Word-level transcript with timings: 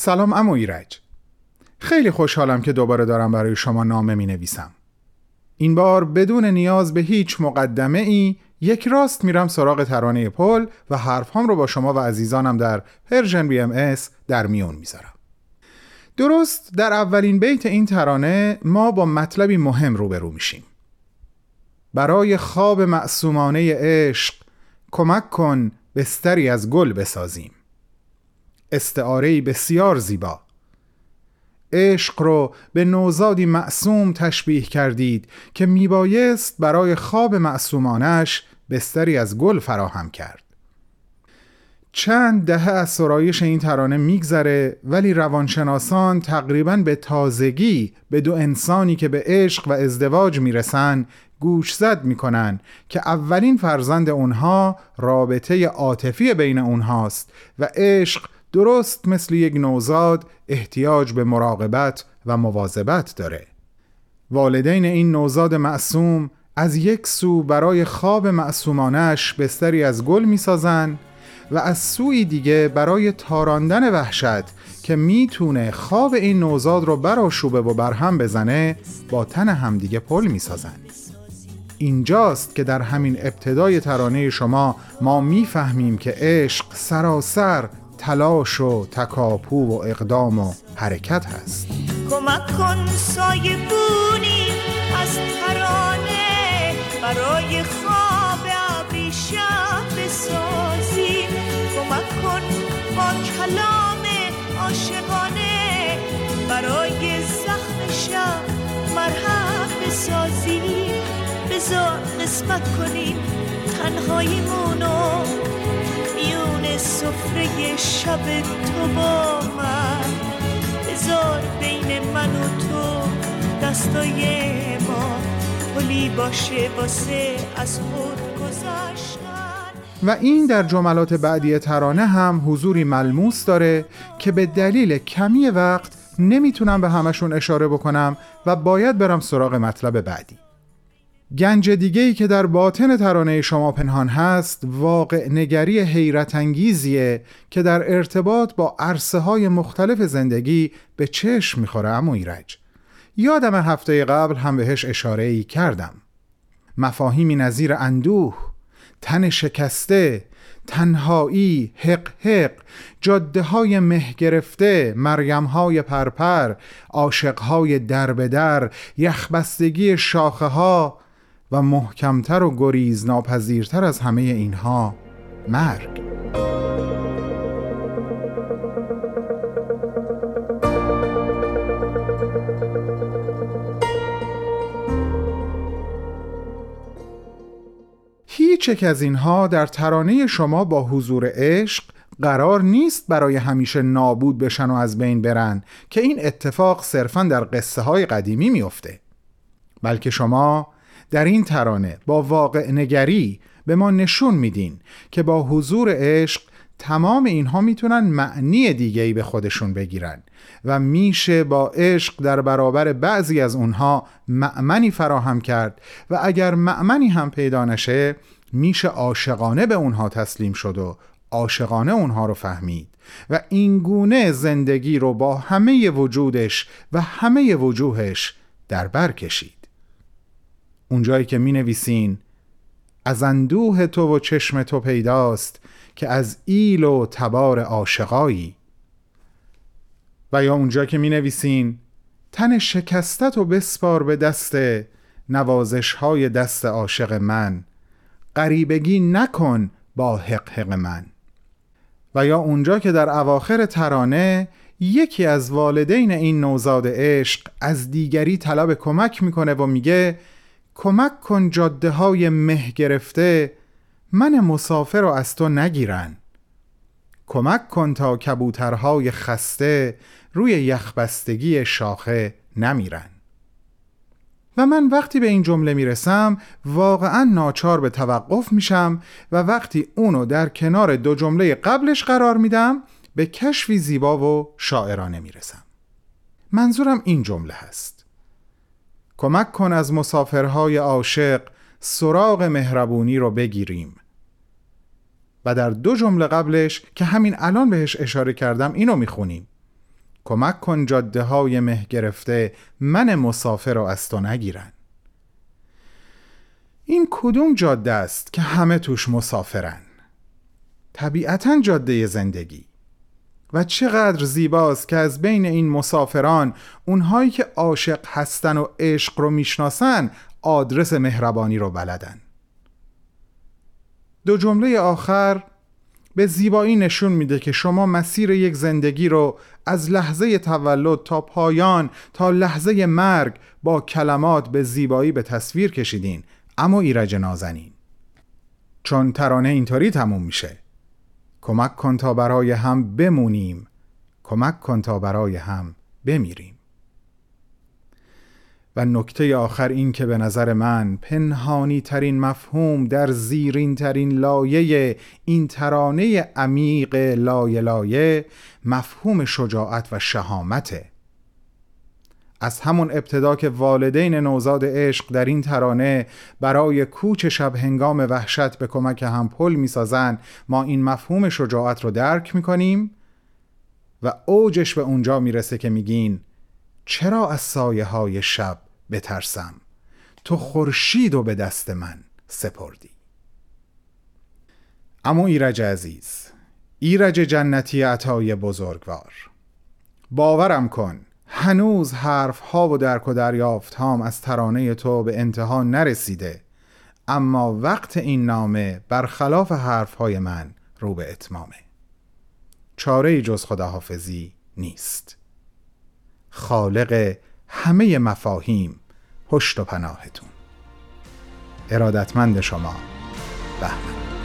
سلام 0.00 0.32
امو 0.32 0.52
ایرج. 0.52 1.00
خیلی 1.78 2.10
خوشحالم 2.10 2.60
که 2.62 2.72
دوباره 2.72 3.04
دارم 3.04 3.32
برای 3.32 3.56
شما 3.56 3.84
نامه 3.84 4.14
می 4.14 4.26
نویسم 4.26 4.70
این 5.56 5.74
بار 5.74 6.04
بدون 6.04 6.44
نیاز 6.44 6.94
به 6.94 7.00
هیچ 7.00 7.40
مقدمه 7.40 7.98
ای 7.98 8.36
یک 8.60 8.88
راست 8.88 9.24
میرم 9.24 9.48
سراغ 9.48 9.84
ترانه 9.84 10.28
پل 10.28 10.66
و 10.90 10.96
حرفهام 10.96 11.48
رو 11.48 11.56
با 11.56 11.66
شما 11.66 11.94
و 11.94 11.98
عزیزانم 11.98 12.56
در 12.56 12.82
Persian 13.10 13.48
BMS 13.48 14.10
در 14.28 14.46
میون 14.46 14.74
می‌ذارم. 14.74 15.12
درست 16.16 16.74
در 16.76 16.92
اولین 16.92 17.38
بیت 17.38 17.66
این 17.66 17.86
ترانه 17.86 18.58
ما 18.62 18.90
با 18.90 19.04
مطلبی 19.04 19.56
مهم 19.56 19.96
روبرو 19.96 20.30
میشیم. 20.30 20.64
برای 21.94 22.36
خواب 22.36 22.82
معصومانه 22.82 23.74
عشق 23.74 24.34
کمک 24.90 25.30
کن 25.30 25.72
بستری 25.96 26.48
از 26.48 26.70
گل 26.70 26.92
بسازیم. 26.92 27.50
استعاره 28.72 29.40
بسیار 29.40 29.98
زیبا. 29.98 30.40
عشق 31.72 32.22
رو 32.22 32.54
به 32.72 32.84
نوزادی 32.84 33.46
معصوم 33.46 34.12
تشبیه 34.12 34.60
کردید 34.60 35.28
که 35.54 35.66
میبایست 35.66 36.56
برای 36.58 36.94
خواب 36.94 37.34
معصومانش 37.34 38.44
بستری 38.70 39.18
از 39.18 39.38
گل 39.38 39.58
فراهم 39.58 40.10
کرد. 40.10 40.42
چند 41.92 42.44
دهه 42.44 42.70
از 42.70 42.90
سرایش 42.90 43.42
این 43.42 43.58
ترانه 43.58 43.96
میگذره 43.96 44.76
ولی 44.84 45.14
روانشناسان 45.14 46.20
تقریبا 46.20 46.76
به 46.76 46.96
تازگی 46.96 47.92
به 48.10 48.20
دو 48.20 48.34
انسانی 48.34 48.96
که 48.96 49.08
به 49.08 49.22
عشق 49.26 49.68
و 49.68 49.72
ازدواج 49.72 50.40
می‌رسن 50.40 51.06
گوش 51.40 51.74
زد 51.74 52.04
می‌کنن 52.04 52.60
که 52.88 53.00
اولین 53.08 53.56
فرزند 53.56 54.10
اونها 54.10 54.78
رابطه 54.96 55.66
عاطفی 55.66 56.34
بین 56.34 56.58
اونهاست 56.58 57.32
و 57.58 57.68
عشق 57.74 58.28
درست 58.52 59.08
مثل 59.08 59.34
یک 59.34 59.56
نوزاد 59.56 60.24
احتیاج 60.48 61.12
به 61.12 61.24
مراقبت 61.24 62.04
و 62.26 62.36
مواظبت 62.36 63.14
داره. 63.16 63.46
والدین 64.30 64.84
این 64.84 65.12
نوزاد 65.12 65.54
معصوم 65.54 66.30
از 66.56 66.76
یک 66.76 67.06
سو 67.06 67.42
برای 67.42 67.84
خواب 67.84 68.26
معصومانش 68.26 69.34
بستری 69.34 69.84
از 69.84 70.04
گل 70.04 70.24
می‌سازن 70.24 70.98
و 71.50 71.58
از 71.58 71.78
سوی 71.78 72.24
دیگه 72.24 72.68
برای 72.74 73.12
تاراندن 73.12 73.92
وحشت 73.92 74.44
که 74.82 74.96
می‌تونه 74.96 75.70
خواب 75.70 76.14
این 76.14 76.40
نوزاد 76.40 76.84
رو 76.84 76.96
براشوبه 76.96 77.60
و 77.60 77.74
برهم 77.74 78.18
بزنه 78.18 78.76
با 79.10 79.24
تن 79.24 79.48
همدیگه 79.48 79.98
پل 79.98 80.26
می‌سازن. 80.26 80.74
اینجاست 81.78 82.54
که 82.54 82.64
در 82.64 82.82
همین 82.82 83.16
ابتدای 83.20 83.80
ترانه 83.80 84.30
شما 84.30 84.76
ما 85.00 85.20
می‌فهمیم 85.20 85.98
که 85.98 86.14
عشق 86.16 86.64
سراسر 86.74 87.68
تلاش 87.98 88.60
و 88.60 88.86
تکاپو 88.86 89.66
و 89.66 89.72
اقدام 89.72 90.38
و 90.38 90.52
حرکت 90.74 91.26
هست. 91.26 91.66
کمک 92.10 92.56
کن 92.58 92.86
سایه 92.86 93.56
بونی 93.56 94.46
از 95.02 95.16
ترانه. 95.16 96.74
برای 97.02 97.62
خواب 97.62 98.46
ابریشم 98.80 99.82
بسازی. 99.96 101.22
کمک 101.74 102.22
کن 102.22 102.42
با 102.96 103.08
کلام 103.36 104.04
عاشقانه. 104.62 105.98
برای 106.48 107.22
زخم 107.22 107.92
شب 107.92 108.42
مرهم 108.96 109.68
بسازی. 109.86 110.60
بذار 111.50 111.98
قسمت 112.20 112.76
کنیم 112.76 113.16
تنهاییمونو 113.78 115.22
سفره 116.78 117.76
شب 117.76 118.40
تو 118.40 118.94
با 118.96 119.40
من. 119.56 120.10
بذار 120.88 121.42
بین 121.60 122.12
من 122.14 122.28
و 122.28 122.48
تو 122.58 123.08
دستای 123.62 124.22
ما. 124.78 125.16
پلی 125.74 126.08
باشه 126.08 126.70
واسه 126.76 127.36
از 127.56 127.80
خود 127.80 128.18
گذاشتن. 128.36 129.28
و 130.02 130.10
این 130.20 130.46
در 130.46 130.62
جملات 130.62 131.14
بعدی 131.14 131.58
ترانه 131.58 132.06
هم 132.06 132.42
حضوری 132.46 132.84
ملموس 132.84 133.44
داره 133.44 133.84
که 134.18 134.32
به 134.32 134.46
دلیل 134.46 134.98
کمی 134.98 135.50
وقت 135.50 135.92
نمی‌تونم 136.18 136.80
به 136.80 136.88
همشون 136.88 137.32
اشاره 137.32 137.68
بکنم 137.68 138.16
و 138.46 138.56
باید 138.56 138.98
برم 138.98 139.20
سراغ 139.20 139.54
مطلب 139.54 140.00
بعدی. 140.00 140.38
گنج 141.36 141.70
دیگه 141.70 142.02
ای 142.02 142.14
که 142.14 142.26
در 142.26 142.46
باطن 142.46 142.96
ترانه 142.96 143.40
شما 143.40 143.72
پنهان 143.72 144.08
هست 144.08 144.62
واقع 144.64 145.28
نگری 145.28 145.80
حیرت 145.80 146.34
انگیزیه 146.34 147.24
که 147.50 147.62
در 147.62 147.94
ارتباط 147.94 148.54
با 148.54 148.76
عرصه 148.78 149.18
های 149.18 149.48
مختلف 149.48 150.02
زندگی 150.02 150.72
به 150.96 151.06
چشم 151.06 151.60
می‌خوره 151.60 151.88
اما 151.88 152.14
ایرج. 152.14 152.58
یادم 153.16 153.54
هفته 153.54 154.04
قبل 154.04 154.34
هم 154.36 154.56
بهش 154.56 154.84
اشاره 154.84 155.24
ای 155.24 155.44
کردم. 155.44 155.94
مفاهیمی 156.78 157.36
نظیر 157.36 157.74
اندوه 157.74 158.36
تن 159.02 159.30
شکسته 159.30 160.24
تنهایی 160.66 161.72
حق 161.76 162.08
حق 162.20 162.52
جاده 163.00 163.42
های 163.42 163.78
مه 163.78 164.14
گرفته 164.16 164.94
مریم 164.96 165.44
های 165.44 165.82
پرپر 165.82 166.54
عاشق 166.90 167.40
های 167.40 167.78
در 167.78 168.12
به 168.12 168.28
در 168.28 168.70
یخبستگی 168.96 169.96
شاخه 169.96 170.46
ها 170.46 170.98
و 171.52 171.62
محکمتر 171.62 172.42
و 172.42 172.56
گریز 172.56 173.06
ناپذیرتر 173.06 173.84
از 173.84 173.98
همه 173.98 174.22
اینها 174.22 174.94
مرگ. 175.48 176.02
هیچ 188.26 188.68
یک 188.68 188.84
از 188.84 189.02
اینها 189.02 189.46
در 189.46 189.66
ترانه 189.66 190.26
شما 190.26 190.64
با 190.64 190.84
حضور 190.84 191.30
عشق 191.34 191.84
قرار 192.22 192.62
نیست 192.62 193.04
برای 193.08 193.36
همیشه 193.36 193.82
نابود 193.82 194.38
بشن 194.38 194.70
و 194.70 194.74
از 194.74 194.98
بین 194.98 195.22
برن 195.22 195.62
که 195.90 196.00
این 196.00 196.26
اتفاق 196.26 196.82
صرفا 196.82 197.22
در 197.22 197.44
قصه 197.52 197.82
های 197.82 198.06
قدیمی 198.06 198.50
میفته 198.50 199.00
بلکه 199.82 200.10
شما 200.10 200.77
در 201.10 201.24
این 201.24 201.44
ترانه 201.44 201.98
با 202.06 202.22
واقع 202.22 202.70
نگری 202.70 203.40
به 203.66 203.76
ما 203.76 203.90
نشون 203.90 204.34
میدین 204.34 204.78
که 205.10 205.22
با 205.22 205.42
حضور 205.42 205.94
عشق 205.96 206.42
تمام 206.78 207.24
اینها 207.24 207.60
می‌تونن 207.60 208.00
معنی 208.00 208.72
دیگهی 208.72 209.12
به 209.12 209.22
خودشون 209.22 209.74
بگیرن 209.74 210.22
و 210.64 210.78
میشه 210.80 211.44
با 211.44 211.68
عشق 211.68 212.22
در 212.22 212.40
برابر 212.40 212.92
بعضی 212.92 213.40
از 213.40 213.56
اونها 213.56 214.06
معمنی 214.28 214.90
فراهم 214.90 215.40
کرد 215.40 215.80
و 216.10 216.18
اگر 216.22 216.54
معمنی 216.54 217.08
هم 217.08 217.30
پیدا 217.30 217.64
نشه 217.64 218.16
میشه 218.52 218.88
عاشقانه 218.88 219.66
به 219.66 219.74
اونها 219.74 220.08
تسلیم 220.08 220.52
شد 220.52 220.78
و 220.78 220.98
عاشقانه 221.30 221.92
اونها 221.92 222.26
رو 222.26 222.34
فهمید 222.34 222.88
و 223.30 223.40
اینگونه 223.48 224.32
زندگی 224.32 224.98
رو 224.98 225.14
با 225.14 225.34
همه 225.34 225.90
وجودش 225.90 226.68
و 226.92 227.00
همه 227.00 227.54
وجوهش 227.54 228.34
در 228.68 228.88
بر 228.88 229.12
کشید. 229.12 229.57
اونجایی 230.88 231.24
که 231.24 231.38
می 231.38 231.52
نویسین 231.52 232.18
از 233.04 233.22
اندوه 233.22 233.86
تو 233.86 234.16
و 234.16 234.18
چشم 234.18 234.62
تو 234.62 234.80
پیداست 234.80 235.60
که 235.96 236.08
از 236.08 236.36
ایل 236.44 236.84
و 236.84 237.06
تبار 237.10 237.60
عاشقایی. 237.60 238.54
و 240.32 240.44
یا 240.44 240.54
اونجا 240.54 240.84
که 240.84 240.98
می 240.98 241.10
نویسین 241.10 241.78
تن 242.32 242.58
شکستت 242.58 243.38
و 243.38 243.44
بسپار 243.44 244.02
به 244.02 244.16
دست 244.16 244.56
نوازش 245.28 245.92
های 245.92 246.28
دست 246.28 246.64
عاشق 246.64 247.12
من. 247.12 247.64
غریبگی 248.36 249.00
نکن 249.00 249.70
با 249.96 250.16
حق 250.16 250.48
حق 250.48 250.72
من. 250.72 251.06
و 252.14 252.26
یا 252.26 252.38
اونجا 252.38 252.78
که 252.78 252.92
در 252.92 253.08
اواخر 253.08 253.66
ترانه 253.66 254.48
یکی 254.80 255.26
از 255.26 255.50
والدین 255.50 256.10
این 256.10 256.40
نوزاد 256.40 256.84
عشق 256.86 257.48
از 257.60 257.90
دیگری 257.90 258.36
طلب 258.36 258.74
کمک 258.74 259.22
می‌کنه 259.22 259.54
و 259.54 259.66
میگه 259.66 260.18
کمک 260.80 261.20
کن 261.20 261.50
جاده 261.50 261.90
های 261.90 262.28
مه 262.28 262.70
گرفته 262.70 263.52
من 264.12 264.40
مسافر 264.40 265.00
رو 265.00 265.08
از 265.08 265.34
تو 265.34 265.48
نگیرن. 265.48 266.16
کمک 267.26 267.68
کن 267.68 267.94
تا 267.94 268.16
کبوترهای 268.16 269.10
خسته 269.10 269.98
روی 270.32 270.52
یخبستگی 270.52 271.64
شاخه 271.64 272.34
نمیرن. 272.56 273.06
و 274.56 274.66
من 274.66 274.88
وقتی 274.88 275.20
به 275.20 275.26
این 275.26 275.42
جمله 275.42 275.74
می‌رسم 275.74 276.38
واقعا 276.64 277.24
ناچار 277.24 277.80
به 277.80 277.90
توقف 277.90 278.52
میشم 278.52 279.02
و 279.32 279.36
وقتی 279.36 279.86
اونو 279.94 280.24
در 280.24 280.48
کنار 280.48 280.96
دو 280.96 281.14
جمله 281.14 281.54
قبلش 281.54 282.04
قرار 282.04 282.36
میدم 282.36 282.82
به 283.14 283.26
کشفی 283.26 283.78
زیبا 283.78 284.18
و 284.18 284.54
شاعرانه 284.56 285.20
می‌رسم. 285.20 285.62
منظورم 286.52 287.00
این 287.04 287.22
جمله 287.22 287.54
هست. 287.54 287.97
کمک 289.18 289.52
کن 289.52 289.72
از 289.72 289.92
مسافرهای 289.92 290.76
عاشق 290.76 291.42
سراغ 291.80 292.42
مهربونی 292.42 293.18
رو 293.18 293.30
بگیریم. 293.30 293.96
و 295.44 295.54
در 295.54 295.70
دو 295.70 295.96
جمله 295.96 296.26
قبلش 296.26 296.82
که 296.94 297.04
همین 297.04 297.36
الان 297.38 297.70
بهش 297.70 298.00
اشاره 298.00 298.32
کردم 298.32 298.72
اینو 298.72 298.96
می‌خونیم. 298.96 299.48
کمک 300.24 300.60
کن 300.60 300.86
جاده 300.86 301.22
های 301.22 301.60
مه 301.60 301.86
گرفته 301.90 302.52
من 302.80 303.14
مسافر 303.14 303.74
رو 303.74 303.82
از 303.82 304.08
تو 304.08 304.20
نگیرن. 304.20 304.72
این 306.84 307.08
کدوم 307.10 307.54
جاده 307.54 307.92
است 307.92 308.32
که 308.32 308.42
همه 308.42 308.78
توش 308.78 309.08
مسافرن؟ 309.08 309.80
طبیعتا 310.92 311.60
جاده 311.60 312.06
زندگی. 312.06 312.67
و 313.52 313.64
چقدر 313.64 314.24
زیباست 314.24 314.88
که 314.88 314.96
از 314.96 315.22
بین 315.22 315.46
این 315.46 315.68
مسافران 315.68 316.54
اونهایی 316.84 317.30
که 317.30 317.46
عاشق 317.56 318.00
هستن 318.06 318.56
و 318.56 318.66
عشق 318.78 319.20
رو 319.20 319.30
می‌شناسن 319.30 320.10
آدرس 320.42 320.92
مهربانی 320.92 321.58
رو 321.58 321.70
بلدن. 321.70 322.20
دو 324.26 324.36
جمله 324.36 324.78
آخر 324.78 325.42
به 326.16 326.26
زیبایی 326.26 326.76
نشون 326.76 327.12
میده 327.12 327.38
که 327.38 327.52
شما 327.52 327.86
مسیر 327.86 328.30
یک 328.30 328.54
زندگی 328.54 329.08
رو 329.08 329.38
از 329.66 329.90
لحظه 329.90 330.38
تولد 330.38 331.02
تا 331.02 331.20
پایان 331.20 331.90
تا 332.12 332.30
لحظه 332.30 332.86
مرگ 332.86 333.34
با 333.62 333.80
کلمات 333.80 334.48
به 334.48 334.62
زیبایی 334.62 335.12
به 335.12 335.22
تصویر 335.22 335.70
کشیدین 335.70 336.22
اما 336.58 336.80
ایرج 336.80 337.14
نازنین. 337.14 337.72
چون 338.82 339.12
ترانه 339.12 339.48
اینطوری 339.48 339.90
تموم 339.90 340.22
میشه. 340.22 340.58
کمک 341.48 341.76
کن 341.76 341.96
تا 341.96 342.14
برای 342.14 342.50
هم 342.50 342.96
بمونیم. 342.96 343.66
کمک 344.22 344.60
کن 344.60 344.82
تا 344.82 344.98
برای 344.98 345.36
هم 345.36 345.74
بمیریم. 346.04 346.58
و 348.76 348.84
نکته 348.84 349.36
آخر 349.36 349.68
این 349.68 349.92
که 349.92 350.06
به 350.06 350.18
نظر 350.18 350.52
من 350.52 350.98
پنهانی 351.02 351.80
ترین 351.80 352.20
مفهوم 352.20 352.84
در 352.84 353.10
زیرین 353.10 353.74
ترین 353.74 354.12
لایه 354.12 354.96
این 355.24 355.48
ترانه 355.48 356.28
عمیق 356.36 356.94
لایه 356.94 357.60
لایه 357.60 358.26
مفهوم 358.64 359.24
شجاعت 359.24 359.88
و 359.92 359.98
شهامته. 359.98 360.84
از 362.40 362.60
همون 362.60 362.90
ابتدا 362.90 363.36
که 363.36 363.48
والدین 363.48 364.14
نوزاد 364.14 364.64
عشق 364.64 365.12
در 365.12 365.24
این 365.24 365.42
ترانه 365.42 366.06
برای 366.40 366.86
کوچ 366.86 367.26
شب 367.26 367.56
هنگام 367.56 367.98
وحشت 367.98 368.58
به 368.58 368.66
کمک 368.66 369.02
هم 369.02 369.28
پل 369.28 369.54
می‌سازن 369.54 370.18
ما 370.48 370.62
این 370.62 370.84
مفهوم 370.84 371.28
شجاعت 371.28 371.84
رو 371.84 371.90
درک 371.90 372.36
می‌کنیم 372.36 372.90
و 374.02 374.12
اوجش 374.26 374.74
به 374.74 374.82
اونجا 374.82 375.20
می‌رسه 375.20 375.58
که 375.58 375.70
میگین 375.70 376.20
چرا 376.84 377.30
از 377.30 377.40
سایه 377.40 377.84
های 377.84 378.22
شب 378.22 378.58
بترسم؟ 378.90 379.54
تو 380.24 380.36
خورشید 380.36 381.14
و 381.14 381.22
به 381.22 381.34
دست 381.34 381.70
من 381.70 382.04
سپردی. 382.28 382.90
اما 385.04 385.26
ایرج 385.26 385.62
عزیز 385.62 386.26
ایرج 386.78 387.14
جنتی 387.14 387.82
عطای 387.82 388.34
بزرگوار 388.34 389.12
باورم 390.10 390.68
کن 390.68 391.00
هنوز 391.28 391.92
حرف 391.92 392.40
ها 392.40 392.68
و 392.68 392.78
درک 392.78 393.08
و 393.08 393.14
دریافت 393.14 393.74
هام 393.74 394.02
از 394.02 394.20
ترانه 394.20 394.74
تو 394.74 395.02
به 395.02 395.20
انتها 395.20 395.62
نرسیده. 395.62 396.42
اما 397.08 397.54
وقت 397.54 397.96
این 397.96 398.26
نامه 398.26 398.80
برخلاف 398.88 399.52
حرف 399.52 399.94
های 399.94 400.18
من 400.18 400.54
رو 400.80 400.94
به 400.94 401.12
اتمامه. 401.12 401.56
چاره 402.76 403.22
جز 403.22 403.44
خداحافظی 403.44 404.34
نیست. 404.56 405.16
خالق 406.30 407.16
همه 407.48 407.98
مفاهیم 407.98 408.80
پشت 409.28 409.58
و 409.58 409.64
پناهتون. 409.64 410.28
ارادتمند 411.70 412.40
شما 412.40 412.76
بهمن. 413.60 414.17